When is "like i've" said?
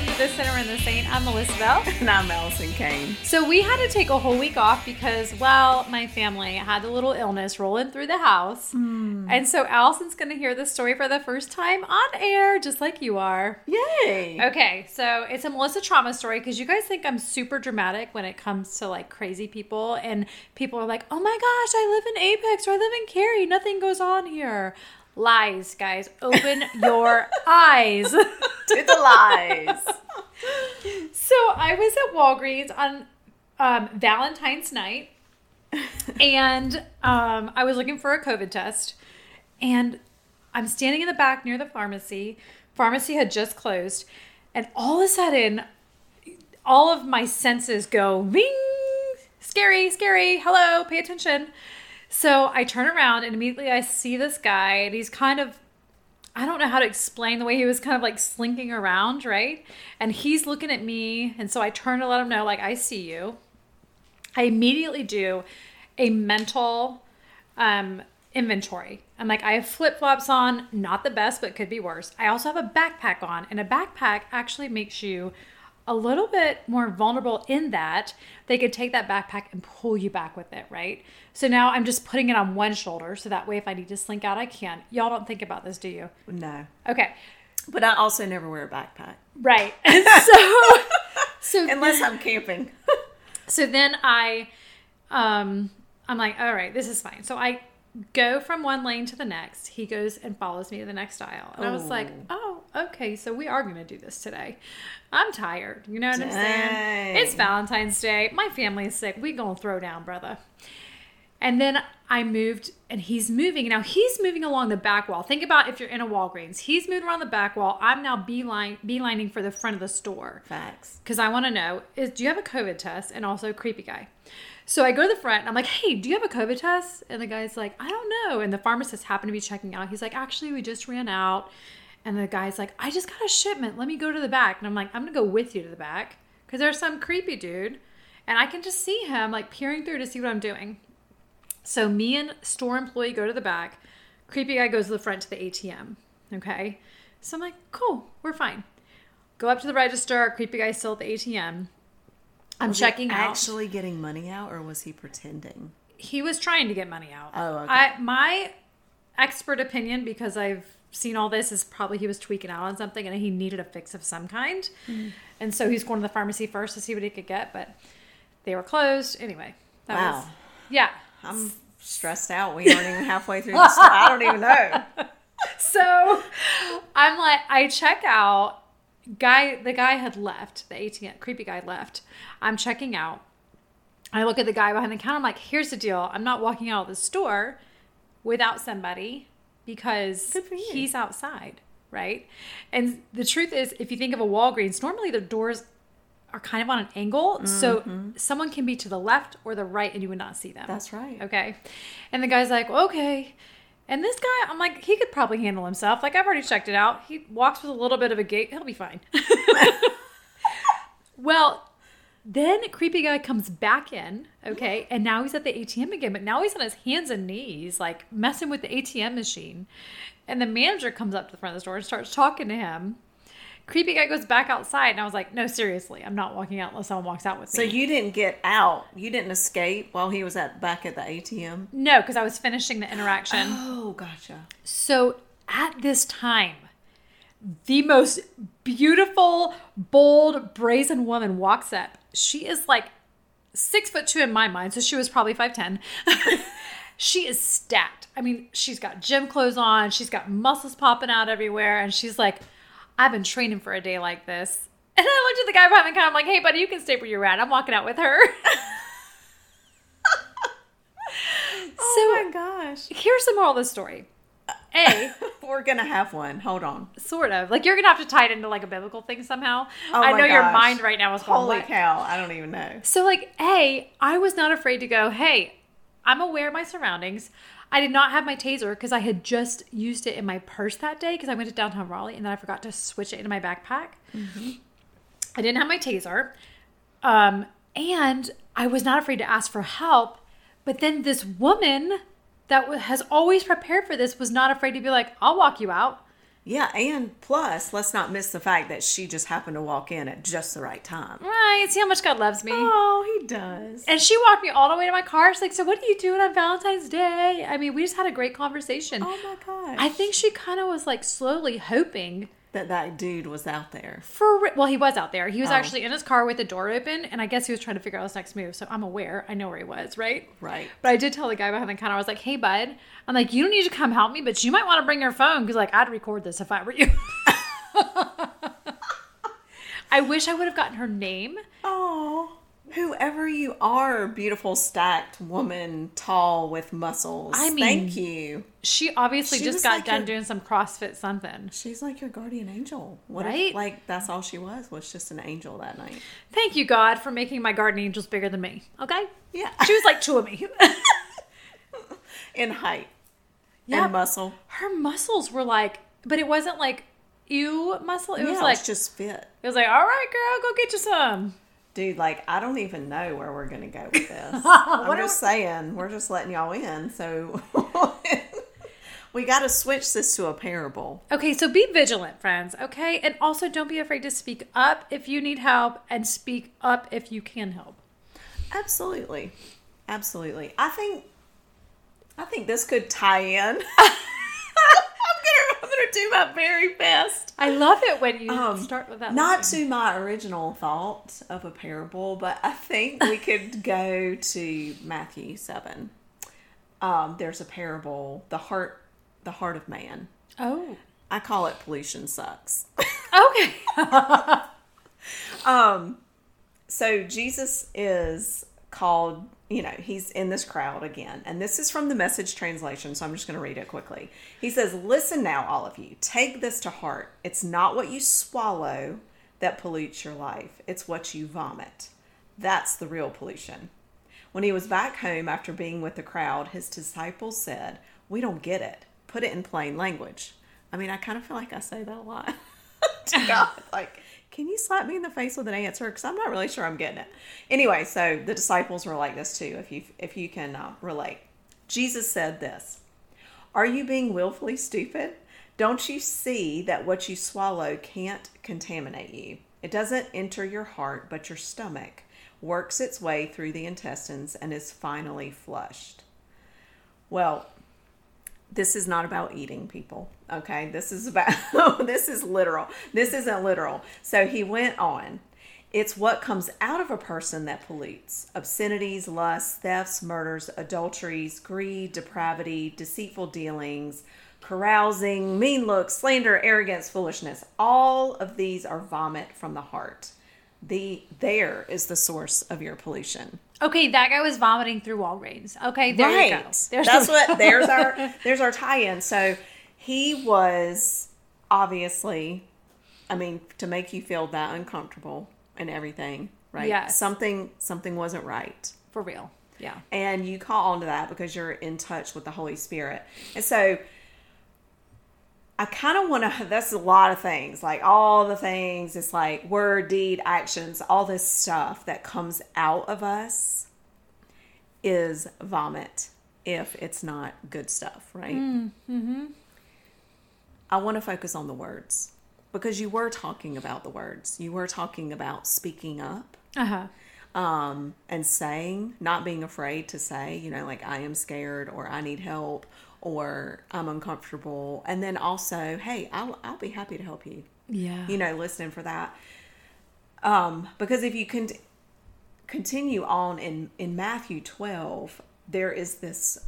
206.02-206.24, 252.18-253.12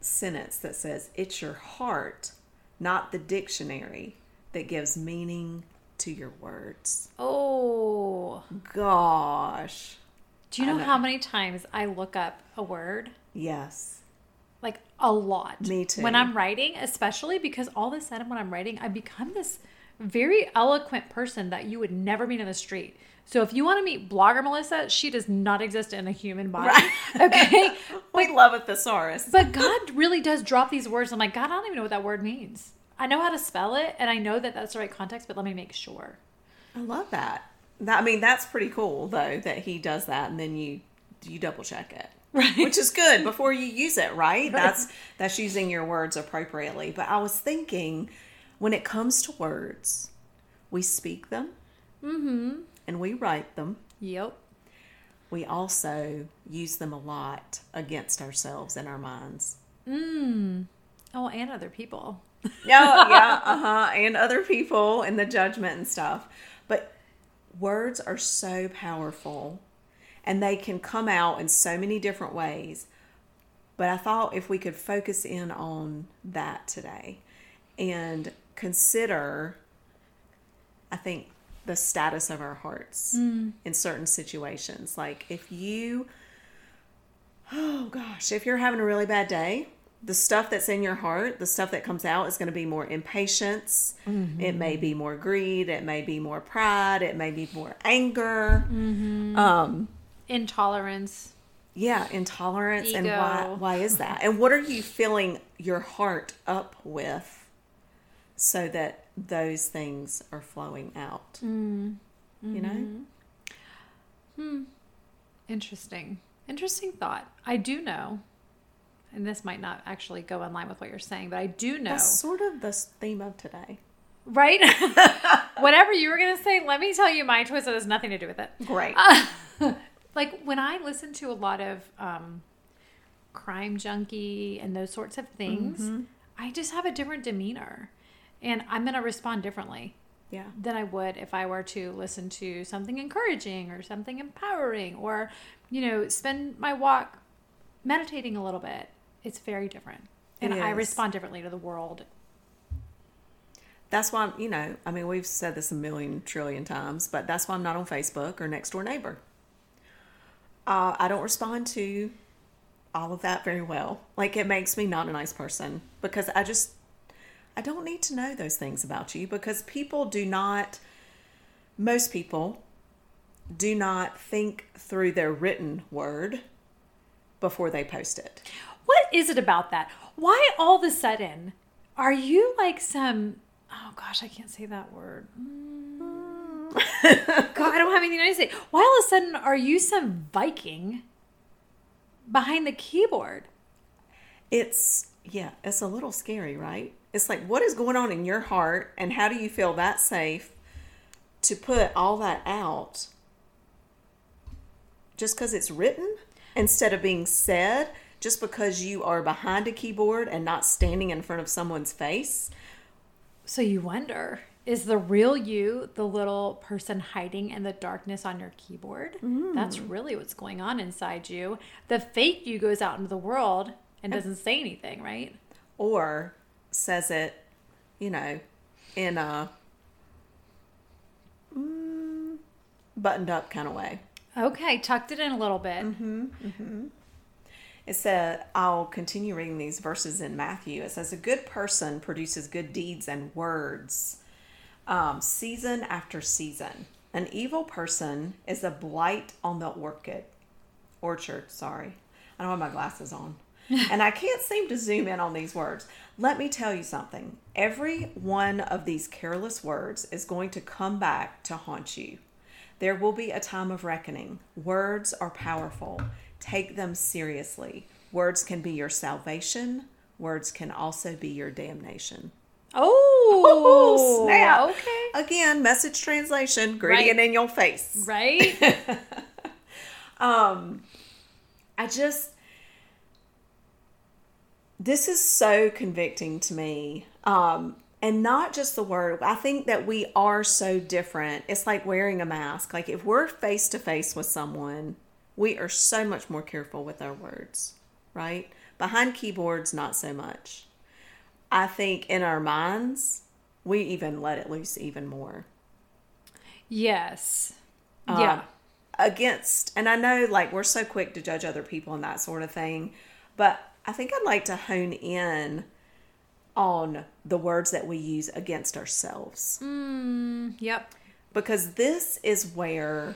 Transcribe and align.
sentence 0.00 0.56
that 0.58 0.74
says, 0.74 1.10
it's 1.14 1.42
your 1.42 1.52
heart, 1.54 2.32
not 2.78 3.12
the 3.12 3.18
dictionary, 3.18 4.16
that 4.52 4.66
gives 4.68 4.96
meaning 4.96 5.62
to 5.98 6.10
your 6.10 6.32
words. 6.40 7.08
oh. 7.18 8.42
Gosh. 8.72 9.96
Do 10.50 10.62
you 10.62 10.66
know, 10.66 10.78
know. 10.78 10.84
how 10.84 10.98
many 10.98 11.18
times 11.18 11.66
I 11.72 11.84
look 11.84 12.16
up 12.16 12.40
a 12.56 12.62
word? 12.62 13.10
Yes. 13.34 13.99
Like 14.62 14.80
a 14.98 15.12
lot. 15.12 15.66
Me 15.66 15.84
too. 15.84 16.02
When 16.02 16.14
I'm 16.14 16.36
writing, 16.36 16.76
especially 16.76 17.38
because 17.38 17.68
all 17.74 17.92
of 17.92 17.98
a 17.98 18.00
sudden 18.00 18.28
when 18.28 18.38
I'm 18.38 18.52
writing, 18.52 18.78
I 18.80 18.88
become 18.88 19.32
this 19.34 19.58
very 19.98 20.50
eloquent 20.54 21.08
person 21.10 21.50
that 21.50 21.64
you 21.64 21.78
would 21.78 21.90
never 21.92 22.26
meet 22.26 22.40
in 22.40 22.46
the 22.46 22.54
street. 22.54 22.96
So 23.24 23.42
if 23.42 23.52
you 23.52 23.64
want 23.64 23.78
to 23.78 23.84
meet 23.84 24.08
blogger 24.08 24.42
Melissa, 24.42 24.88
she 24.88 25.08
does 25.10 25.28
not 25.28 25.62
exist 25.62 25.92
in 25.92 26.08
a 26.08 26.12
human 26.12 26.50
body. 26.50 26.74
Okay. 27.20 27.74
We 28.12 28.28
love 28.34 28.52
a 28.54 28.60
thesaurus. 28.60 29.28
But 29.30 29.52
God 29.52 29.90
really 29.94 30.20
does 30.20 30.42
drop 30.42 30.70
these 30.70 30.88
words. 30.88 31.12
I'm 31.12 31.18
like, 31.18 31.32
God, 31.32 31.44
I 31.44 31.48
don't 31.48 31.66
even 31.66 31.76
know 31.76 31.82
what 31.82 31.90
that 31.90 32.02
word 32.02 32.22
means. 32.22 32.72
I 32.98 33.06
know 33.06 33.22
how 33.22 33.30
to 33.30 33.38
spell 33.38 33.76
it 33.76 33.94
and 33.98 34.10
I 34.10 34.16
know 34.18 34.38
that 34.40 34.52
that's 34.52 34.72
the 34.74 34.80
right 34.80 34.90
context, 34.90 35.26
but 35.28 35.36
let 35.36 35.44
me 35.44 35.54
make 35.54 35.72
sure. 35.72 36.18
I 36.74 36.80
love 36.80 37.10
that. 37.10 37.50
that. 37.80 38.00
I 38.00 38.04
mean, 38.04 38.20
that's 38.20 38.44
pretty 38.46 38.68
cool 38.68 39.08
though 39.08 39.40
that 39.40 39.58
he 39.58 39.78
does 39.78 40.06
that, 40.06 40.30
and 40.30 40.38
then 40.38 40.56
you 40.56 40.80
you 41.26 41.38
double 41.38 41.64
check 41.64 41.92
it, 41.92 42.08
Right. 42.32 42.56
which 42.58 42.78
is 42.78 42.90
good 42.90 43.24
before 43.24 43.52
you 43.52 43.66
use 43.66 43.98
it. 43.98 44.14
Right? 44.14 44.52
That's 44.52 44.86
that's 45.18 45.36
using 45.36 45.68
your 45.68 45.84
words 45.84 46.16
appropriately. 46.16 46.92
But 46.92 47.08
I 47.08 47.18
was 47.18 47.36
thinking, 47.36 48.08
when 48.60 48.72
it 48.72 48.84
comes 48.84 49.20
to 49.22 49.32
words, 49.32 50.10
we 50.70 50.80
speak 50.80 51.30
them 51.30 51.48
mm-hmm. 52.04 52.60
and 52.86 53.00
we 53.00 53.14
write 53.14 53.56
them. 53.56 53.78
Yep. 54.00 54.36
We 55.30 55.44
also 55.44 56.26
use 56.48 56.76
them 56.76 56.92
a 56.92 56.98
lot 56.98 57.60
against 57.72 58.20
ourselves 58.20 58.76
in 58.76 58.86
our 58.86 58.98
minds. 58.98 59.56
Mm. 59.88 60.66
Oh, 61.14 61.28
and 61.28 61.50
other 61.50 61.68
people. 61.68 62.20
Yeah, 62.64 63.08
yeah, 63.08 63.40
uh 63.44 63.58
huh. 63.58 63.90
And 63.94 64.16
other 64.16 64.42
people 64.42 65.02
and 65.02 65.18
the 65.18 65.26
judgment 65.26 65.76
and 65.76 65.86
stuff. 65.86 66.28
But 66.68 66.94
words 67.58 68.00
are 68.00 68.18
so 68.18 68.68
powerful 68.68 69.60
and 70.24 70.42
they 70.42 70.56
can 70.56 70.78
come 70.78 71.08
out 71.08 71.40
in 71.40 71.48
so 71.48 71.78
many 71.78 71.98
different 71.98 72.34
ways. 72.34 72.86
But 73.76 73.88
I 73.88 73.96
thought 73.96 74.34
if 74.34 74.48
we 74.48 74.58
could 74.58 74.76
focus 74.76 75.24
in 75.24 75.50
on 75.50 76.06
that 76.24 76.68
today 76.68 77.18
and 77.78 78.30
consider, 78.54 79.56
I 80.92 80.96
think, 80.96 81.28
the 81.66 81.76
status 81.76 82.30
of 82.30 82.40
our 82.40 82.54
hearts 82.54 83.14
mm. 83.16 83.52
in 83.64 83.74
certain 83.74 84.06
situations. 84.06 84.98
Like 84.98 85.24
if 85.28 85.50
you, 85.50 86.06
oh 87.52 87.86
gosh, 87.90 88.32
if 88.32 88.44
you're 88.44 88.58
having 88.58 88.80
a 88.80 88.84
really 88.84 89.06
bad 89.06 89.28
day, 89.28 89.68
the 90.02 90.14
stuff 90.14 90.50
that's 90.50 90.68
in 90.68 90.82
your 90.82 90.94
heart, 90.94 91.38
the 91.38 91.46
stuff 91.46 91.70
that 91.72 91.84
comes 91.84 92.04
out 92.04 92.26
is 92.26 92.38
going 92.38 92.46
to 92.46 92.52
be 92.52 92.64
more 92.64 92.86
impatience. 92.86 93.94
It 94.40 94.54
may 94.54 94.76
be 94.76 94.90
mm-hmm. 94.90 94.98
more 94.98 95.16
greed. 95.16 95.68
It 95.68 95.84
may 95.84 96.00
be 96.02 96.18
more 96.18 96.40
pride. 96.40 97.02
It 97.02 97.16
may 97.16 97.30
be 97.30 97.48
more 97.52 97.76
anger. 97.84 98.64
Mm-hmm. 98.70 99.38
Um, 99.38 99.88
Intolerance. 100.30 101.32
yeah, 101.74 102.06
intolerance. 102.10 102.92
And 102.94 103.06
why, 103.06 103.54
why 103.58 103.74
is 103.76 103.98
that? 103.98 104.20
And 104.22 104.38
what 104.38 104.52
are 104.52 104.60
you 104.60 104.82
filling 104.82 105.40
your 105.58 105.80
heart 105.80 106.32
up 106.46 106.76
with 106.84 107.46
so 108.36 108.68
that 108.68 109.04
those 109.16 109.66
things 109.68 110.22
are 110.32 110.40
flowing 110.40 110.92
out? 110.96 111.34
Mm, 111.44 111.96
you 112.42 112.60
know? 112.60 112.68
Mm-hmm. 112.68 113.02
hmm 114.36 114.62
Interesting. 115.48 116.18
Interesting 116.48 116.92
thought. 116.92 117.28
I 117.44 117.56
do 117.56 117.80
know, 117.82 118.20
and 119.12 119.26
this 119.26 119.44
might 119.44 119.60
not 119.60 119.82
actually 119.84 120.22
go 120.22 120.42
in 120.44 120.52
line 120.52 120.68
with 120.68 120.80
what 120.80 120.90
you're 120.90 120.98
saying, 121.00 121.30
but 121.30 121.38
I 121.40 121.46
do 121.46 121.78
know. 121.78 121.90
That's 121.90 122.20
sort 122.20 122.40
of 122.40 122.60
the 122.60 122.72
theme 122.72 123.20
of 123.20 123.36
today. 123.36 123.78
Right? 124.26 124.60
Whatever 125.58 125.92
you 125.92 126.08
were 126.10 126.16
going 126.18 126.36
to 126.36 126.42
say, 126.42 126.64
let 126.64 126.78
me 126.78 126.94
tell 126.94 127.10
you 127.10 127.24
my 127.24 127.42
twist 127.42 127.66
that 127.66 127.74
has 127.74 127.86
nothing 127.86 128.10
to 128.10 128.18
do 128.18 128.26
with 128.28 128.38
it. 128.38 128.50
Great. 128.64 128.94
Uh, 129.62 129.74
like 130.14 130.42
when 130.44 130.58
I 130.58 130.78
listen 130.78 131.12
to 131.14 131.30
a 131.30 131.34
lot 131.34 131.60
of 131.60 131.90
um, 131.98 132.42
crime 133.32 133.76
junkie 133.76 134.58
and 134.60 134.74
those 134.74 134.90
sorts 134.90 135.18
of 135.18 135.28
things, 135.30 135.80
I 136.38 136.50
just 136.50 136.72
have 136.72 136.84
a 136.84 136.90
different 136.90 137.22
demeanor, 137.22 137.90
and 138.42 138.64
I'm 138.68 138.84
going 138.84 138.94
to 138.94 139.00
respond 139.00 139.42
differently 139.42 139.94
yeah. 140.30 140.46
than 140.60 140.76
I 140.76 140.84
would 140.84 141.16
if 141.16 141.34
I 141.34 141.46
were 141.46 141.62
to 141.64 141.92
listen 141.92 142.28
to 142.30 142.64
something 142.64 142.98
encouraging 142.98 143.70
or 143.70 143.82
something 143.82 144.18
empowering, 144.18 144.96
or 144.96 145.30
you 145.70 145.80
know, 145.82 146.08
spend 146.08 146.58
my 146.58 146.72
walk 146.72 147.18
meditating 147.84 148.36
a 148.36 148.44
little 148.44 148.60
bit. 148.60 148.88
It's 149.22 149.38
very 149.38 149.68
different, 149.68 150.08
and 150.40 150.54
I 150.54 150.70
respond 150.70 151.12
differently 151.12 151.42
to 151.42 151.50
the 151.50 151.56
world. 151.56 152.04
That's 153.90 154.12
why, 154.12 154.22
I'm, 154.22 154.40
you 154.40 154.48
know, 154.48 154.76
I 154.86 154.92
mean, 154.92 155.08
we've 155.08 155.26
said 155.26 155.56
this 155.56 155.72
a 155.72 155.74
million 155.74 156.22
trillion 156.24 156.64
times, 156.64 157.08
but 157.08 157.26
that's 157.26 157.48
why 157.48 157.56
I'm 157.56 157.62
not 157.64 157.74
on 157.74 157.86
Facebook 157.86 158.40
or 158.40 158.46
Next 158.46 158.70
Door 158.70 158.84
Neighbor. 158.84 159.18
Uh, 160.70 160.94
I 161.00 161.08
don't 161.08 161.20
respond 161.20 161.66
to 161.68 162.12
all 162.94 163.12
of 163.12 163.22
that 163.22 163.44
very 163.44 163.60
well. 163.60 164.02
Like, 164.16 164.36
it 164.36 164.46
makes 164.46 164.76
me 164.76 164.86
not 164.86 165.08
a 165.08 165.12
nice 165.12 165.32
person 165.32 165.80
because 166.00 166.28
I 166.28 166.44
just, 166.44 166.74
I 167.56 167.60
don't 167.60 167.84
need 167.84 168.02
to 168.02 168.14
know 168.14 168.36
those 168.36 168.56
things 168.56 168.84
about 168.84 169.12
you 169.16 169.26
because 169.26 169.62
people 169.62 170.04
do 170.04 170.24
not, 170.24 170.78
most 171.76 172.12
people 172.12 172.62
do 173.56 173.74
not 173.74 174.20
think 174.20 174.66
through 174.76 175.10
their 175.10 175.32
written 175.32 175.82
word 175.90 176.42
before 177.40 177.68
they 177.68 177.82
post 177.82 178.20
it. 178.20 178.40
What 178.86 179.06
is 179.12 179.28
it 179.28 179.38
about 179.38 179.72
that? 179.72 179.90
Why 180.14 180.50
all 180.56 180.76
of 180.76 180.84
a 180.84 180.90
sudden 180.92 181.52
are 181.96 182.12
you 182.12 182.54
like 182.56 182.80
some? 182.80 183.40
Oh 183.72 183.90
gosh, 183.96 184.22
I 184.22 184.28
can't 184.28 184.50
say 184.50 184.66
that 184.66 184.92
word. 184.92 185.26
Mm. 185.40 185.89
God, 187.54 187.74
I 187.74 187.78
don't 187.78 187.92
have 187.92 188.02
anything 188.02 188.26
to 188.28 188.34
say. 188.34 188.50
Why 188.70 188.80
all 188.80 188.98
of 188.98 189.04
a 189.04 189.08
sudden 189.08 189.36
are 189.36 189.56
you 189.56 189.78
some 189.78 190.26
Viking 190.32 191.02
behind 192.30 192.66
the 192.66 192.72
keyboard? 192.72 193.44
it's 194.50 195.08
yeah 195.24 195.50
it's 195.62 195.80
a 195.80 195.86
little 195.86 196.12
scary 196.12 196.56
right 196.56 196.92
it's 197.12 197.28
like 197.28 197.44
what 197.46 197.62
is 197.62 197.74
going 197.74 197.96
on 197.96 198.10
in 198.10 198.24
your 198.24 198.40
heart 198.40 198.92
and 198.98 199.12
how 199.12 199.28
do 199.28 199.36
you 199.36 199.48
feel 199.48 199.72
that 199.74 200.00
safe 200.00 200.50
to 201.42 201.54
put 201.54 201.90
all 201.94 202.16
that 202.16 202.42
out 202.44 203.06
just 205.16 205.36
because 205.36 205.54
it's 205.54 205.70
written 205.70 206.16
instead 206.56 206.92
of 206.92 207.02
being 207.02 207.26
said 207.26 207.88
just 208.18 208.40
because 208.40 208.82
you 208.82 209.02
are 209.02 209.22
behind 209.22 209.66
a 209.66 209.72
keyboard 209.72 210.28
and 210.28 210.44
not 210.44 210.66
standing 210.66 211.10
in 211.10 211.22
front 211.22 211.40
of 211.40 211.48
someone's 211.48 211.92
face 211.92 212.50
So 213.44 213.62
you 213.62 213.80
wonder 213.80 214.40
is 214.70 214.84
the 214.84 214.98
real 214.98 215.36
you 215.36 215.90
the 215.94 216.06
little 216.06 216.54
person 216.62 217.00
hiding 217.00 217.50
in 217.50 217.62
the 217.62 217.72
darkness 217.72 218.24
on 218.24 218.40
your 218.40 218.52
keyboard? 218.56 219.16
Mm. 219.22 219.54
That's 219.54 219.78
really 219.78 220.16
what's 220.16 220.34
going 220.34 220.60
on 220.60 220.78
inside 220.80 221.28
you. 221.28 221.58
The 221.88 222.00
fake 222.00 222.46
you 222.46 222.58
goes 222.58 222.80
out 222.80 222.98
into 222.98 223.08
the 223.08 223.16
world 223.16 223.72
and 224.02 224.12
doesn't 224.12 224.36
say 224.36 224.60
anything, 224.60 225.02
right? 225.02 225.36
or 225.80 226.34
says 226.70 227.10
it 227.10 227.34
you 227.98 228.10
know 228.10 228.38
in 228.94 229.16
a 229.16 229.48
mm, 231.56 232.36
buttoned 232.96 233.30
up 233.30 233.50
kind 233.50 233.66
of 233.66 233.74
way 233.74 233.98
Okay, 234.36 234.78
tucked 234.78 235.10
it 235.10 235.18
in 235.18 235.32
a 235.32 235.36
little 235.36 235.58
bit. 235.58 235.84
Mm-hmm, 235.84 236.24
mm-hmm. 236.44 236.86
It 237.84 237.94
said, 237.94 238.44
I'll 238.54 238.84
continue 238.84 239.34
reading 239.34 239.58
these 239.58 239.80
verses 239.80 240.20
in 240.20 240.36
Matthew. 240.36 240.84
It 240.84 240.92
says, 240.92 241.12
A 241.12 241.16
good 241.16 241.46
person 241.46 241.98
produces 241.98 242.46
good 242.46 242.72
deeds 242.72 243.08
and 243.08 243.34
words 243.34 244.18
um, 244.90 245.20
season 245.20 245.84
after 245.84 246.20
season. 246.20 246.86
An 247.14 247.28
evil 247.32 247.64
person 247.64 248.34
is 248.46 248.64
a 248.64 248.70
blight 248.70 249.32
on 249.42 249.60
the 249.60 249.68
orchid. 249.68 250.24
Orchard, 251.00 251.50
sorry. 251.50 251.94
I 252.38 252.42
don't 252.42 252.50
have 252.50 252.58
my 252.58 252.68
glasses 252.68 253.12
on. 253.12 253.36
and 253.90 254.02
I 254.02 254.10
can't 254.10 254.42
seem 254.42 254.68
to 254.68 254.76
zoom 254.76 255.06
in 255.06 255.20
on 255.20 255.32
these 255.32 255.54
words. 255.54 255.86
Let 256.18 256.38
me 256.38 256.48
tell 256.48 256.74
you 256.74 256.82
something. 256.82 257.36
Every 257.54 258.10
one 258.14 258.60
of 258.60 258.84
these 258.84 259.06
careless 259.06 259.62
words 259.62 260.06
is 260.06 260.24
going 260.24 260.50
to 260.50 260.60
come 260.60 260.98
back 260.98 261.42
to 261.44 261.56
haunt 261.56 261.96
you. 261.96 262.18
There 262.80 262.96
will 262.96 263.12
be 263.12 263.30
a 263.30 263.40
time 263.40 263.70
of 263.70 263.84
reckoning. 263.84 264.40
Words 264.56 265.12
are 265.14 265.30
powerful. 265.30 266.00
Take 266.40 266.74
them 266.74 266.94
seriously. 266.96 267.86
Words 268.10 268.42
can 268.42 268.60
be 268.60 268.72
your 268.72 268.88
salvation. 268.88 269.84
Words 270.18 270.50
can 270.50 270.70
also 270.70 271.14
be 271.14 271.28
your 271.28 271.50
damnation. 271.50 272.32
Oh, 272.74 274.24
snap. 274.26 274.70
Okay. 274.70 275.24
Again, 275.24 275.62
message 275.62 276.00
translation, 276.00 276.78
gradient 276.78 277.18
Right. 277.18 277.26
in 277.26 277.32
your 277.32 277.48
face. 277.48 278.04
Right? 278.06 278.78
Um 280.18 280.82
I 281.78 281.86
just 281.86 282.30
this 284.78 285.08
is 285.08 285.22
so 285.22 285.70
convicting 285.70 286.40
to 286.40 286.54
me. 286.54 287.06
Um 287.24 287.76
and 288.02 288.22
not 288.22 288.52
just 288.52 288.76
the 288.76 288.82
word. 288.82 289.22
I 289.22 289.34
think 289.34 289.66
that 289.66 289.86
we 289.86 290.06
are 290.16 290.42
so 290.44 290.78
different. 290.80 291.44
It's 291.48 291.66
like 291.66 291.84
wearing 291.86 292.20
a 292.20 292.26
mask. 292.26 292.72
Like 292.74 292.88
if 292.90 293.04
we're 293.04 293.28
face 293.28 293.68
to 293.70 293.78
face 293.78 294.14
with 294.16 294.26
someone, 294.26 294.96
we 295.36 295.58
are 295.58 295.68
so 295.70 296.04
much 296.04 296.28
more 296.30 296.42
careful 296.42 296.82
with 296.84 297.00
our 297.02 297.12
words, 297.14 297.74
right? 298.14 298.50
Behind 298.78 299.14
keyboards 299.14 299.72
not 299.74 299.96
so 299.96 300.12
much. 300.14 300.66
I 301.52 301.66
think 301.66 302.06
in 302.08 302.22
our 302.22 302.40
minds, 302.40 303.22
we 303.64 303.80
even 303.82 304.20
let 304.22 304.38
it 304.38 304.48
loose 304.50 304.78
even 304.78 305.06
more. 305.06 305.44
yes. 306.68 307.54
Um, 308.08 308.20
yeah. 308.20 308.42
against 308.98 309.72
and 309.76 309.88
i 309.88 309.94
know 309.94 310.26
like 310.28 310.52
we're 310.52 310.64
so 310.64 310.84
quick 310.84 311.14
to 311.14 311.22
judge 311.22 311.44
other 311.44 311.62
people 311.62 311.94
and 311.94 312.02
that 312.02 312.20
sort 312.20 312.42
of 312.42 312.50
thing 312.50 312.92
but 313.36 313.60
i 313.86 313.92
think 313.92 314.10
i'd 314.12 314.24
like 314.24 314.44
to 314.46 314.56
hone 314.56 314.92
in 314.92 315.62
on 316.56 317.04
the 317.24 317.36
words 317.38 317.70
that 317.70 317.86
we 317.86 317.96
use 317.98 318.28
against 318.30 318.76
ourselves 318.76 319.60
Mm, 319.62 320.54
Yep. 320.58 320.92
because 321.32 321.74
this 321.74 322.18
is 322.24 322.46
where 322.52 323.14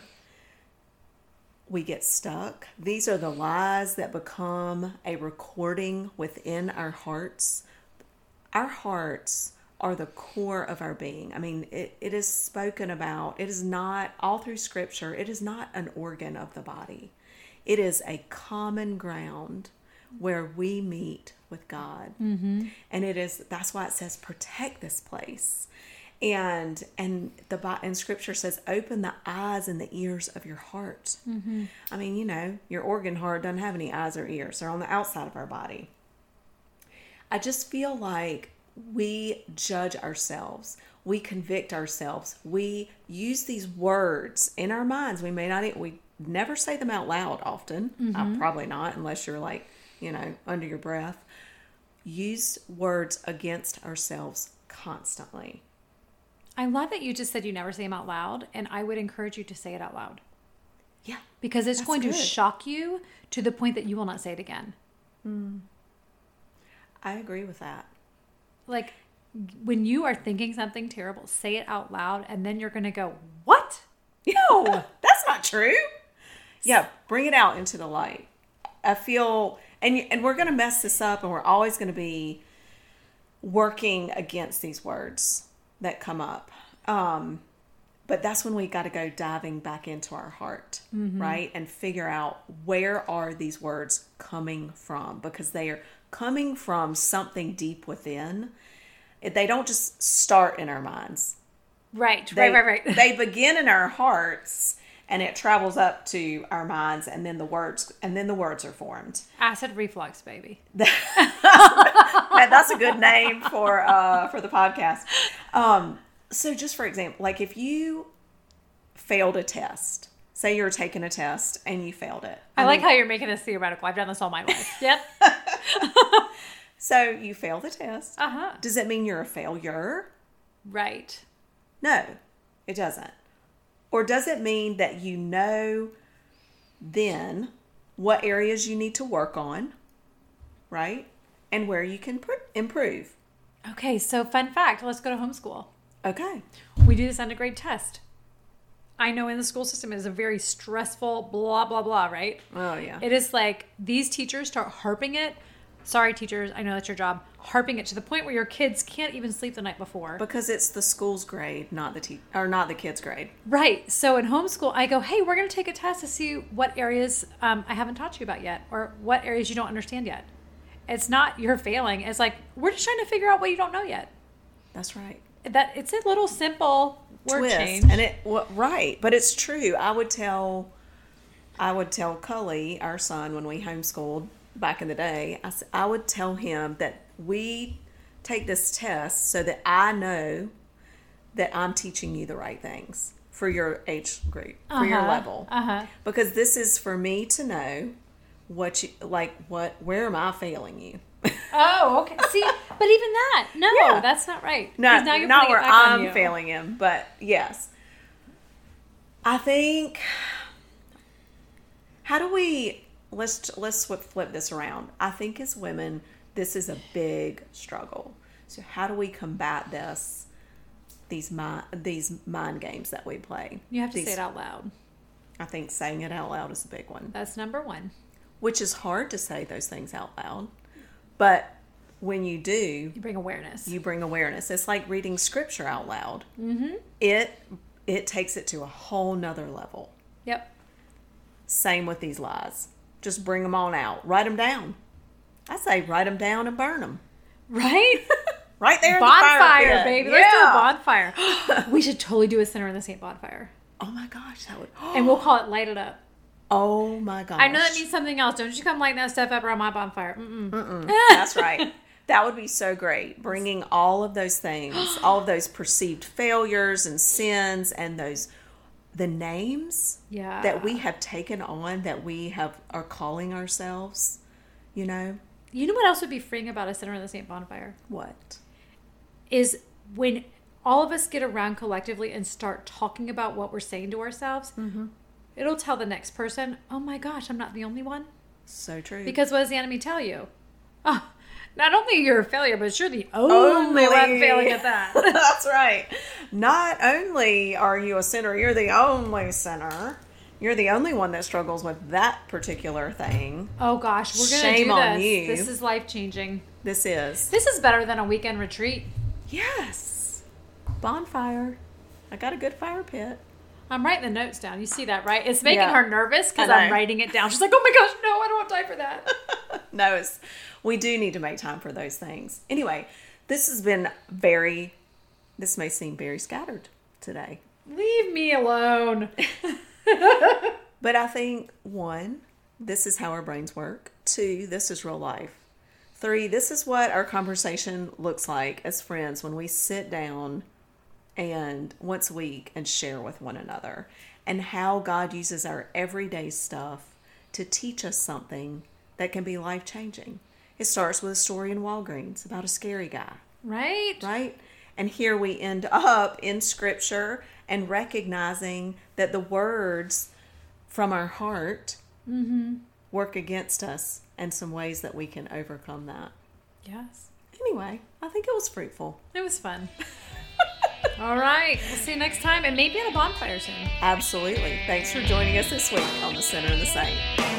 we 1.68 1.82
get 1.82 2.04
stuck 2.04 2.68
these 2.78 3.08
are 3.08 3.18
the 3.18 3.30
lies 3.30 3.96
that 3.96 4.12
become 4.12 4.94
a 5.04 5.16
recording 5.16 6.10
within 6.16 6.70
our 6.70 6.90
hearts 6.92 7.64
our 8.54 8.68
hearts 8.68 9.52
are 9.80 9.94
the 9.94 10.06
core 10.06 10.62
of 10.62 10.80
our 10.80 10.94
being. 10.94 11.34
I 11.34 11.38
mean, 11.38 11.66
it, 11.70 11.96
it 12.00 12.14
is 12.14 12.26
spoken 12.26 12.90
about. 12.90 13.38
It 13.38 13.48
is 13.48 13.62
not, 13.62 14.12
all 14.20 14.38
through 14.38 14.56
scripture, 14.56 15.14
it 15.14 15.28
is 15.28 15.42
not 15.42 15.68
an 15.74 15.90
organ 15.94 16.36
of 16.36 16.54
the 16.54 16.62
body. 16.62 17.10
It 17.66 17.78
is 17.78 18.02
a 18.06 18.24
common 18.28 18.96
ground 18.96 19.70
where 20.18 20.44
we 20.44 20.80
meet 20.80 21.32
with 21.50 21.66
God. 21.68 22.14
Mm-hmm. 22.22 22.68
And 22.90 23.04
it 23.04 23.16
is 23.16 23.44
that's 23.48 23.74
why 23.74 23.86
it 23.86 23.92
says 23.92 24.16
protect 24.16 24.80
this 24.80 25.00
place. 25.00 25.68
And 26.22 26.82
and 26.96 27.32
the 27.48 27.78
and 27.82 27.96
scripture 27.96 28.34
says 28.34 28.60
open 28.66 29.02
the 29.02 29.14
eyes 29.26 29.66
and 29.68 29.80
the 29.80 29.88
ears 29.90 30.28
of 30.28 30.46
your 30.46 30.56
heart. 30.56 31.16
Mm-hmm. 31.28 31.64
I 31.90 31.96
mean, 31.96 32.16
you 32.16 32.24
know, 32.24 32.58
your 32.68 32.82
organ 32.82 33.16
heart 33.16 33.42
doesn't 33.42 33.58
have 33.58 33.74
any 33.74 33.92
eyes 33.92 34.16
or 34.16 34.26
ears. 34.26 34.60
They're 34.60 34.70
on 34.70 34.80
the 34.80 34.92
outside 34.92 35.26
of 35.26 35.36
our 35.36 35.46
body. 35.46 35.90
I 37.30 37.38
just 37.38 37.70
feel 37.70 37.96
like 37.96 38.50
we 38.92 39.44
judge 39.54 39.96
ourselves. 39.96 40.76
We 41.04 41.20
convict 41.20 41.72
ourselves. 41.72 42.36
We 42.44 42.90
use 43.08 43.44
these 43.44 43.68
words 43.68 44.52
in 44.56 44.70
our 44.70 44.84
minds. 44.84 45.22
We 45.22 45.30
may 45.30 45.48
not, 45.48 45.76
we 45.76 46.00
never 46.18 46.56
say 46.56 46.76
them 46.76 46.90
out 46.90 47.06
loud 47.08 47.40
often. 47.42 47.90
Uh, 48.14 48.36
probably 48.38 48.66
not, 48.66 48.96
unless 48.96 49.26
you're 49.26 49.38
like, 49.38 49.68
you 50.00 50.12
know, 50.12 50.34
under 50.46 50.66
your 50.66 50.78
breath. 50.78 51.24
Use 52.04 52.58
words 52.68 53.22
against 53.24 53.84
ourselves 53.84 54.50
constantly. 54.68 55.62
I 56.56 56.66
love 56.66 56.90
that 56.90 57.02
you 57.02 57.12
just 57.14 57.32
said 57.32 57.44
you 57.44 57.52
never 57.52 57.72
say 57.72 57.82
them 57.82 57.92
out 57.92 58.06
loud, 58.06 58.46
and 58.54 58.68
I 58.70 58.82
would 58.84 58.98
encourage 58.98 59.36
you 59.36 59.44
to 59.44 59.54
say 59.54 59.74
it 59.74 59.80
out 59.82 59.94
loud 59.94 60.20
Yeah. 61.04 61.16
because 61.40 61.66
it's 61.66 61.80
going 61.84 62.00
to 62.02 62.12
shock 62.12 62.66
you 62.66 63.00
to 63.30 63.42
the 63.42 63.50
point 63.50 63.74
that 63.74 63.86
you 63.86 63.96
will 63.96 64.04
not 64.04 64.20
say 64.20 64.32
it 64.32 64.38
again. 64.38 64.74
I 67.04 67.14
agree 67.14 67.44
with 67.44 67.58
that. 67.58 67.86
Like 68.66 68.94
when 69.64 69.84
you 69.84 70.04
are 70.04 70.14
thinking 70.14 70.52
something 70.52 70.88
terrible, 70.88 71.26
say 71.26 71.56
it 71.56 71.68
out 71.68 71.92
loud, 71.92 72.24
and 72.28 72.46
then 72.46 72.60
you're 72.60 72.70
going 72.70 72.84
to 72.84 72.90
go, 72.90 73.14
"What? 73.44 73.82
No, 74.26 74.64
that's 75.02 75.24
not 75.26 75.44
true. 75.44 75.74
Yeah, 76.62 76.86
bring 77.08 77.26
it 77.26 77.34
out 77.34 77.58
into 77.58 77.76
the 77.76 77.86
light. 77.86 78.28
I 78.82 78.94
feel, 78.94 79.58
and 79.82 80.06
and 80.10 80.22
we're 80.22 80.34
going 80.34 80.46
to 80.46 80.52
mess 80.52 80.82
this 80.82 81.00
up, 81.00 81.22
and 81.22 81.30
we're 81.30 81.42
always 81.42 81.76
going 81.76 81.88
to 81.88 81.94
be 81.94 82.42
working 83.42 84.10
against 84.12 84.62
these 84.62 84.84
words 84.84 85.48
that 85.80 86.00
come 86.00 86.20
up. 86.20 86.50
Um, 86.86 87.40
but 88.06 88.22
that's 88.22 88.44
when 88.44 88.54
we 88.54 88.66
got 88.66 88.82
to 88.82 88.90
go 88.90 89.08
diving 89.08 89.60
back 89.60 89.88
into 89.88 90.14
our 90.14 90.28
heart, 90.30 90.80
right, 90.92 91.50
and 91.54 91.68
figure 91.68 92.06
out 92.08 92.42
where 92.64 93.08
are 93.10 93.32
these 93.32 93.60
words 93.60 94.06
coming 94.18 94.70
from 94.74 95.20
because 95.20 95.50
they 95.50 95.70
are 95.70 95.82
coming 96.14 96.54
from 96.54 96.94
something 96.94 97.54
deep 97.54 97.88
within. 97.88 98.50
They 99.20 99.46
don't 99.46 99.66
just 99.66 100.02
start 100.02 100.58
in 100.58 100.68
our 100.68 100.80
minds 100.80 101.36
Right, 101.92 102.30
they, 102.34 102.50
right, 102.50 102.64
right, 102.64 102.86
right." 102.86 102.96
they 102.96 103.16
begin 103.16 103.56
in 103.56 103.68
our 103.68 103.88
hearts 103.88 104.76
and 105.08 105.22
it 105.22 105.36
travels 105.36 105.76
up 105.76 106.04
to 106.06 106.44
our 106.50 106.64
minds 106.64 107.06
and 107.08 107.24
then 107.24 107.38
the 107.38 107.44
words 107.44 107.92
and 108.02 108.16
then 108.16 108.26
the 108.26 108.34
words 108.34 108.64
are 108.64 108.72
formed 108.72 109.22
Acid 109.38 109.76
reflux, 109.76 110.22
baby. 110.22 110.60
that's 110.74 112.70
a 112.70 112.78
good 112.78 112.98
name 112.98 113.40
for 113.42 113.80
uh 113.80 114.28
for 114.28 114.40
the 114.40 114.48
podcast 114.48 115.00
um 115.52 115.98
so 116.30 116.52
just 116.54 116.76
for 116.76 116.84
example 116.84 117.22
like 117.22 117.40
if 117.40 117.56
you 117.56 118.06
failed 118.94 119.36
a 119.36 119.42
test 119.42 120.08
say 120.34 120.56
you're 120.56 120.68
taking 120.68 121.02
a 121.04 121.08
test 121.08 121.58
and 121.64 121.86
you 121.86 121.92
failed 121.92 122.24
it 122.24 122.38
I 122.56 122.64
like 122.66 122.80
how 122.80 122.90
you're 122.90 123.06
making 123.06 123.28
this 123.28 123.40
theoretical. 123.40 123.88
I've 123.88 123.96
done 123.96 124.08
this 124.08 124.20
all 124.20 124.30
my 124.30 124.44
life. 124.44 124.76
Yep. 124.82 125.00
so 126.78 127.02
you 127.10 127.34
fail 127.34 127.60
the 127.60 127.70
test 127.70 128.18
Uh 128.18 128.28
huh. 128.30 128.52
does 128.60 128.76
it 128.76 128.86
mean 128.86 129.06
you're 129.06 129.20
a 129.22 129.26
failure 129.26 130.08
Right. 130.64 131.22
No, 131.82 132.06
it 132.66 132.74
doesn't. 132.74 133.10
Or 133.90 134.02
does 134.02 134.26
it 134.26 134.40
mean 134.40 134.78
that 134.78 135.00
you 135.00 135.16
know 135.18 135.90
then 136.80 137.48
what 137.96 138.24
areas 138.24 138.66
you 138.68 138.74
need 138.76 138.94
to 138.96 139.04
work 139.04 139.36
on, 139.36 139.74
right? 140.70 141.06
And 141.52 141.68
where 141.68 141.82
you 141.82 141.98
can 141.98 142.18
pr- 142.18 142.32
improve. 142.54 143.12
Okay, 143.72 143.98
so 143.98 144.24
fun 144.24 144.50
fact. 144.52 144.82
Let's 144.82 145.00
go 145.00 145.10
to 145.10 145.16
homeschool. 145.16 145.66
Okay. 146.04 146.42
We 146.86 146.94
do 146.94 147.06
this 147.06 147.20
on 147.20 147.30
a 147.30 147.34
grade 147.34 147.56
test. 147.56 148.00
I 148.98 149.10
know 149.10 149.28
in 149.28 149.36
the 149.38 149.44
school 149.44 149.64
system 149.64 149.92
it 149.92 149.96
is 149.96 150.06
a 150.06 150.10
very 150.10 150.38
stressful 150.38 151.22
blah 151.32 151.64
blah 151.64 151.82
blah, 151.82 152.06
right? 152.06 152.40
Oh, 152.54 152.74
yeah. 152.76 152.98
It 153.02 153.12
is 153.12 153.32
like 153.32 153.66
these 153.78 154.08
teachers 154.08 154.48
start 154.48 154.68
harping 154.68 155.14
it. 155.16 155.34
Sorry, 155.86 156.14
teachers, 156.14 156.50
I 156.56 156.62
know 156.62 156.72
that's 156.72 156.88
your 156.88 156.94
job. 156.96 157.22
Harping 157.38 157.78
it 157.78 157.84
to 157.86 157.94
the 157.94 158.00
point 158.00 158.24
where 158.24 158.32
your 158.32 158.46
kids 158.46 158.82
can't 158.82 159.14
even 159.14 159.30
sleep 159.32 159.54
the 159.54 159.60
night 159.60 159.76
before. 159.76 160.16
because 160.16 160.48
it's 160.48 160.68
the 160.68 160.80
school's 160.80 161.26
grade, 161.26 161.70
not 161.70 161.92
the 161.92 162.00
te- 162.00 162.20
or 162.34 162.48
not 162.48 162.68
the 162.68 162.74
kid's 162.74 163.02
grade. 163.02 163.28
Right. 163.46 163.90
So 163.92 164.16
in 164.16 164.28
homeschool, 164.28 164.72
I 164.74 164.86
go, 164.86 165.00
hey, 165.00 165.20
we're 165.20 165.36
going 165.36 165.46
to 165.46 165.54
take 165.54 165.68
a 165.68 165.74
test 165.74 166.00
to 166.00 166.06
see 166.06 166.36
what 166.36 166.78
areas 166.78 167.26
um, 167.42 167.66
I 167.68 167.74
haven't 167.74 167.96
taught 167.96 168.18
you 168.18 168.24
about 168.24 168.40
yet, 168.42 168.62
or 168.70 168.94
what 169.02 169.26
areas 169.26 169.50
you 169.50 169.56
don't 169.56 169.68
understand 169.68 170.06
yet. 170.06 170.24
It's 170.88 171.10
not 171.10 171.38
you're 171.38 171.58
failing. 171.58 172.00
It's 172.00 172.18
like 172.18 172.36
we're 172.56 172.70
just 172.70 172.84
trying 172.84 173.00
to 173.00 173.06
figure 173.06 173.28
out 173.30 173.42
what 173.42 173.50
you 173.50 173.56
don't 173.58 173.72
know 173.72 173.82
yet. 173.82 174.10
That's 174.72 174.96
right. 174.96 175.20
That 175.44 175.72
it's 175.76 175.92
a 175.92 176.00
little 176.06 176.28
simple 176.28 177.03
word 177.26 177.38
Twist. 177.40 177.56
change. 177.56 177.84
And 177.90 178.00
it 178.00 178.16
well, 178.24 178.46
right, 178.54 178.98
but 179.00 179.14
it's 179.14 179.34
true. 179.34 179.74
I 179.76 179.90
would 179.90 180.10
tell 180.10 180.70
I 181.58 181.72
would 181.72 181.92
tell 181.92 182.14
Cully, 182.16 182.80
our 182.80 182.98
son, 182.98 183.34
when 183.34 183.46
we 183.46 183.62
homeschooled 183.62 184.26
back 184.56 184.82
in 184.82 184.88
the 184.88 184.94
day, 184.94 185.40
I, 185.44 185.52
I 185.72 185.86
would 185.86 186.06
tell 186.08 186.34
him 186.34 186.76
that 186.78 187.02
we 187.18 187.78
take 188.22 188.46
this 188.46 188.76
test 188.76 189.30
so 189.30 189.42
that 189.42 189.60
I 189.66 189.92
know 189.92 190.48
that 191.34 191.54
I'm 191.54 191.74
teaching 191.74 192.14
you 192.14 192.26
the 192.26 192.36
right 192.36 192.60
things 192.60 193.12
for 193.30 193.48
your 193.48 193.82
age 193.88 194.20
group, 194.30 194.54
for 194.68 194.84
your 194.84 194.98
Uh-huh, 195.00 195.08
level. 195.08 195.48
uh-huh. 195.50 195.86
Because 196.04 196.32
this 196.32 196.56
is 196.56 196.78
for 196.78 196.96
me 196.96 197.26
to 197.26 197.44
know 197.44 197.90
what 198.48 198.82
you 198.82 198.90
like 199.00 199.32
what 199.48 199.74
where 199.82 200.06
am 200.06 200.14
I 200.14 200.30
failing 200.32 200.78
you? 200.80 201.00
Oh, 201.52 202.00
okay. 202.02 202.16
See, 202.30 202.42
but 202.42 202.84
even 202.88 203.12
that, 203.12 203.48
no, 203.54 203.68
Yeah. 203.80 204.00
that's 204.00 204.26
not 204.26 204.42
right. 204.42 204.76
not, 204.78 205.04
now 205.04 205.14
you're 205.14 205.28
not 205.28 205.48
where 205.48 205.60
I'm 205.62 206.12
failing 206.12 206.48
him, 206.48 206.76
but 206.78 207.06
yes. 207.20 207.68
I 209.24 209.38
think 209.38 210.00
how 212.02 212.18
do 212.18 212.32
we 212.32 212.84
let's 213.10 213.56
let's 213.56 213.84
flip, 213.84 214.02
flip 214.02 214.32
this 214.32 214.52
around. 214.52 214.88
I 215.00 215.10
think 215.10 215.40
as 215.40 215.56
women, 215.56 216.02
this 216.34 216.56
is 216.56 216.68
a 216.68 216.76
big 216.92 217.42
struggle. 217.52 218.14
So 218.48 218.62
how 218.62 218.86
do 218.86 218.94
we 218.94 219.08
combat 219.08 219.70
this? 219.70 220.26
These 221.08 221.30
mind 221.30 221.64
these 221.72 222.18
mind 222.26 222.60
games 222.60 222.90
that 222.90 223.06
we 223.06 223.18
play. 223.18 223.60
You 223.70 223.80
have 223.82 223.90
to 223.90 223.96
These- 223.96 224.06
say 224.06 224.12
it 224.14 224.18
out 224.18 224.34
loud. 224.36 224.70
I 225.38 225.44
think 225.46 225.70
saying 225.70 226.02
it 226.02 226.12
out 226.12 226.30
loud 226.30 226.50
is 226.52 226.64
a 226.64 226.68
big 226.68 226.88
one, 226.88 227.10
That's 227.12 227.36
number 227.36 227.60
one. 227.60 227.90
which 228.40 228.60
is 228.60 228.72
hard 228.72 229.10
to 229.10 229.18
say 229.18 229.44
those 229.44 229.66
things 229.66 229.92
out 229.94 230.10
loud. 230.16 230.48
But 231.18 231.50
when 232.00 232.24
you 232.24 232.38
do, 232.38 232.92
You 232.94 233.00
bring 233.00 233.16
awareness. 233.16 233.68
you 233.68 233.80
bring 233.80 234.02
awareness. 234.02 234.50
It's 234.50 234.68
like 234.68 234.88
reading 234.88 235.16
scripture 235.18 235.66
out 235.66 235.86
loud. 235.88 236.24
Mm-hmm. 236.40 236.74
It 237.00 237.30
it 237.86 238.06
takes 238.06 238.36
it 238.36 238.46
to 238.48 238.62
a 238.62 238.66
whole 238.66 239.14
nother 239.14 239.46
level. 239.46 239.92
yep. 240.24 240.50
Same 241.46 241.86
with 241.86 242.00
these 242.00 242.18
lies. 242.18 242.68
Just 243.02 243.24
bring 243.24 243.42
them 243.42 243.54
on 243.54 243.74
out. 243.74 244.06
Write 244.06 244.24
them 244.24 244.36
down. 244.36 244.74
I 245.48 245.56
say 245.58 245.82
write 245.82 246.04
them 246.04 246.16
down 246.16 246.46
and 246.46 246.56
burn 246.56 246.80
them. 246.80 247.00
Right? 247.48 248.06
Right 248.60 248.80
there 248.80 248.94
the 248.94 249.00
bonfire, 249.00 249.76
pit. 249.78 249.84
baby. 249.84 250.10
Let's 250.10 250.32
do 250.32 250.38
a 250.38 250.40
Yeah. 250.40 250.52
bonfire. 250.54 251.14
we 251.70 251.82
should 251.82 252.00
totally 252.00 252.28
do 252.28 252.40
a 252.40 252.46
Sinner 252.46 252.68
in 252.68 252.74
the 252.74 252.80
Saint 252.80 253.00
bonfire. 253.00 253.50
Oh 253.80 253.86
my 253.90 254.06
gosh, 254.06 254.46
that 254.46 254.58
would. 254.58 254.68
And 254.96 255.06
we'll 255.06 255.18
call 255.18 255.36
it 255.44 255.48
Light 255.50 255.68
It 255.68 255.76
Up. 255.76 255.98
Oh 256.50 257.00
my 257.00 257.24
gosh. 257.24 257.40
I 257.40 257.48
know 257.48 257.58
that 257.58 257.74
means 257.74 257.90
something 257.90 258.20
else. 258.20 258.36
Don't 258.36 258.56
you 258.56 258.62
come 258.62 258.78
lighting 258.78 258.96
that 258.96 259.10
stuff 259.10 259.32
up 259.32 259.42
around 259.44 259.58
my 259.58 259.70
bonfire. 259.70 260.16
Mm-mm. 260.18 260.86
That's 261.10 261.36
right. 261.36 261.72
That 262.06 262.24
would 262.24 262.36
be 262.36 262.46
so 262.48 262.74
great. 262.76 263.22
Bringing 263.22 263.62
all 263.72 264.04
of 264.04 264.14
those 264.14 264.38
things, 264.38 264.76
all 265.02 265.20
of 265.20 265.26
those 265.26 265.48
perceived 265.48 266.04
failures 266.04 266.84
and 266.86 267.00
sins, 267.00 267.72
and 267.72 267.98
those 267.98 268.28
the 268.94 269.06
names 269.08 269.98
Yeah. 270.10 270.40
that 270.42 270.62
we 270.62 270.78
have 270.78 271.00
taken 271.00 271.42
on 271.42 271.82
that 271.82 272.04
we 272.04 272.28
have 272.28 272.56
are 272.70 272.84
calling 272.84 273.32
ourselves. 273.34 274.18
You 274.74 274.86
know 274.86 275.18
You 275.50 275.66
know 275.66 275.74
what 275.74 275.86
else 275.86 276.00
would 276.00 276.10
be 276.10 276.18
freeing 276.20 276.48
about 276.48 276.68
a 276.68 276.74
Sinner 276.74 276.94
in 276.94 277.00
the 277.00 277.08
Saint 277.08 277.26
bonfire? 277.26 277.74
what? 277.88 278.38
Is 279.30 279.58
when 279.94 280.24
all 280.64 280.82
of 280.84 280.92
us 280.92 281.06
get 281.06 281.22
around 281.22 281.56
collectively 281.56 282.12
and 282.12 282.26
start 282.26 282.66
talking 282.66 283.08
about 283.10 283.34
what 283.34 283.52
we're 283.52 283.60
saying 283.60 283.90
to 283.92 284.00
ourselves, 284.00 284.52
Mm-hmm. 284.58 284.86
It'll 285.36 285.56
tell 285.56 285.76
the 285.76 285.86
next 285.86 286.12
person, 286.12 286.58
oh 286.70 286.80
my 286.80 286.98
gosh, 286.98 287.30
I'm 287.30 287.38
not 287.38 287.54
the 287.54 287.64
only 287.64 287.82
one. 287.82 288.06
So 288.46 288.80
true. 288.80 289.04
Because 289.04 289.30
what 289.30 289.38
does 289.40 289.48
the 289.48 289.56
enemy 289.56 289.78
tell 289.78 290.00
you? 290.00 290.28
Oh, 290.84 291.10
not 291.56 291.72
only 291.72 292.02
you're 292.02 292.20
a 292.20 292.24
failure, 292.24 292.56
but 292.56 292.78
you're 292.78 292.88
the 292.88 293.06
only, 293.14 293.86
one 293.86 294.18
failing 294.20 294.50
at 294.50 294.62
that. 294.62 294.92
That's 294.94 295.46
right. 295.46 295.86
Not 296.32 296.82
only 296.82 297.56
are 297.56 297.78
you 297.78 297.98
a 297.98 298.02
sinner, 298.02 298.36
you're 298.36 298.54
the 298.54 298.70
only 298.70 299.32
sinner. 299.32 299.98
You're 300.40 300.56
the 300.56 300.70
only 300.70 300.92
one 300.92 301.12
that 301.12 301.24
struggles 301.24 301.62
with 301.64 301.90
that 301.90 302.18
particular 302.28 302.90
thing. 302.90 303.48
oh 303.60 303.78
gosh, 303.78 304.18
we're 304.18 304.28
gonna 304.28 304.56
Shame 304.56 304.66
do 304.66 304.72
on 304.72 305.00
you. 305.00 305.26
This 305.26 305.48
is 305.48 305.62
life 305.62 305.86
changing. 305.86 306.42
This 306.64 306.84
is. 306.84 307.30
This 307.30 307.46
is 307.46 307.60
better 307.60 307.86
than 307.86 307.98
a 307.98 308.04
weekend 308.04 308.40
retreat. 308.40 308.84
Yes. 309.30 310.22
Bonfire. 310.80 311.56
I 312.10 312.16
got 312.16 312.32
a 312.32 312.36
good 312.36 312.54
fire 312.54 312.82
pit. 312.82 313.18
I'm 313.70 313.84
writing 313.84 314.04
the 314.04 314.10
notes 314.10 314.38
down. 314.38 314.60
You 314.60 314.66
see 314.66 314.84
that, 314.86 315.04
right? 315.04 315.26
It's 315.26 315.42
making 315.42 315.60
Yeah. 315.60 315.72
her 315.72 315.88
nervous 315.88 316.30
because 316.30 316.50
I'm 316.50 316.70
writing 316.70 317.00
it 317.00 317.12
down. 317.12 317.30
She's 317.30 317.40
like, 317.40 317.50
"Oh 317.52 317.60
my 317.62 317.72
gosh, 317.74 317.96
no, 318.02 318.20
I 318.20 318.28
don't 318.28 318.40
have 318.50 318.58
time 318.58 318.66
for 318.70 318.76
that." 318.76 319.68
no, 319.72 319.94
it's, 319.96 320.20
we 320.62 320.76
do 320.76 320.98
need 320.98 321.12
to 321.14 321.18
make 321.18 321.38
time 321.38 321.60
for 321.60 321.72
those 321.72 321.96
things. 321.96 322.40
Anyway, 322.50 322.86
this 323.28 323.48
has 323.48 323.60
been 323.62 323.88
very, 324.10 324.74
this 325.38 325.56
may 325.58 325.68
seem 325.68 325.96
very 325.96 326.18
scattered 326.18 326.68
today. 327.00 327.40
Leave 327.68 328.12
me 328.12 328.32
alone. 328.32 329.08
But 330.82 330.96
I 330.96 331.06
think 331.06 331.50
one, 331.62 332.20
this 332.60 332.86
is 332.86 332.98
how 332.98 333.10
our 333.12 333.22
brains 333.22 333.56
work. 333.56 333.90
Two, 334.04 334.46
this 334.46 334.70
is 334.70 334.84
real 334.84 334.98
life. 334.98 335.30
Three, 335.94 336.26
this 336.28 336.50
is 336.50 336.66
what 336.66 336.90
our 336.90 337.04
conversation 337.04 337.90
looks 337.98 338.28
like 338.28 338.60
as 338.64 338.82
friends 338.82 339.22
when 339.24 339.34
we 339.34 339.46
sit 339.46 339.90
down 339.90 340.42
and 341.16 341.74
once 341.80 342.10
a 342.10 342.14
week 342.14 342.50
and 342.54 342.66
share 342.66 343.00
with 343.00 343.20
one 343.22 343.36
another 343.36 343.86
and 344.26 344.40
how 344.40 344.78
God 344.78 345.12
uses 345.12 345.44
our 345.44 345.68
everyday 345.74 346.30
stuff 346.30 346.94
to 347.32 347.44
teach 347.44 347.84
us 347.84 347.98
something 347.98 348.62
that 348.96 349.12
can 349.12 349.24
be 349.24 349.36
life 349.36 349.64
changing. 349.64 350.20
It 350.58 350.66
starts 350.66 351.02
with 351.02 351.12
a 351.12 351.16
story 351.16 351.50
in 351.50 351.60
Walgreens 351.60 352.24
about 352.24 352.44
a 352.44 352.48
scary 352.48 352.88
guy, 352.88 353.14
Right? 353.42 353.96
right? 354.02 354.38
And 354.76 354.88
here 354.88 355.16
we 355.16 355.38
end 355.38 355.66
up 355.70 356.18
in 356.22 356.40
scripture 356.40 357.24
and 357.48 357.68
recognizing 357.68 358.76
that 358.96 359.12
the 359.12 359.20
words 359.20 360.10
from 360.68 360.92
our 360.92 361.06
heart 361.06 361.76
mm-hmm. 362.08 362.54
work 362.90 363.16
against 363.16 363.62
us 363.62 364.00
and 364.16 364.32
some 364.32 364.52
ways 364.52 364.80
that 364.80 364.94
we 364.94 365.06
can 365.06 365.28
overcome 365.30 365.86
that. 365.86 366.12
Yes. 366.64 367.08
Anyway, 367.40 367.80
I 368.00 368.08
think 368.08 368.26
it 368.26 368.34
was 368.34 368.48
fruitful. 368.48 369.00
It 369.12 369.22
was 369.22 369.38
fun. 369.38 369.68
All 371.00 371.16
right. 371.18 371.58
We'll 371.68 371.76
see 371.76 371.92
you 371.92 371.98
next 371.98 372.22
time 372.22 372.44
and 372.44 372.56
maybe 372.56 372.78
at 372.78 372.90
a 372.90 372.92
bonfire 372.92 373.38
soon. 373.38 373.54
Absolutely. 373.80 374.58
Thanks 374.66 374.92
for 374.92 375.00
joining 375.02 375.38
us 375.38 375.50
this 375.50 375.72
week 375.72 375.84
on 376.02 376.14
The 376.14 376.22
Sinner 376.22 376.48
and 376.48 376.60
the 376.60 376.66
Saint. 376.66 377.33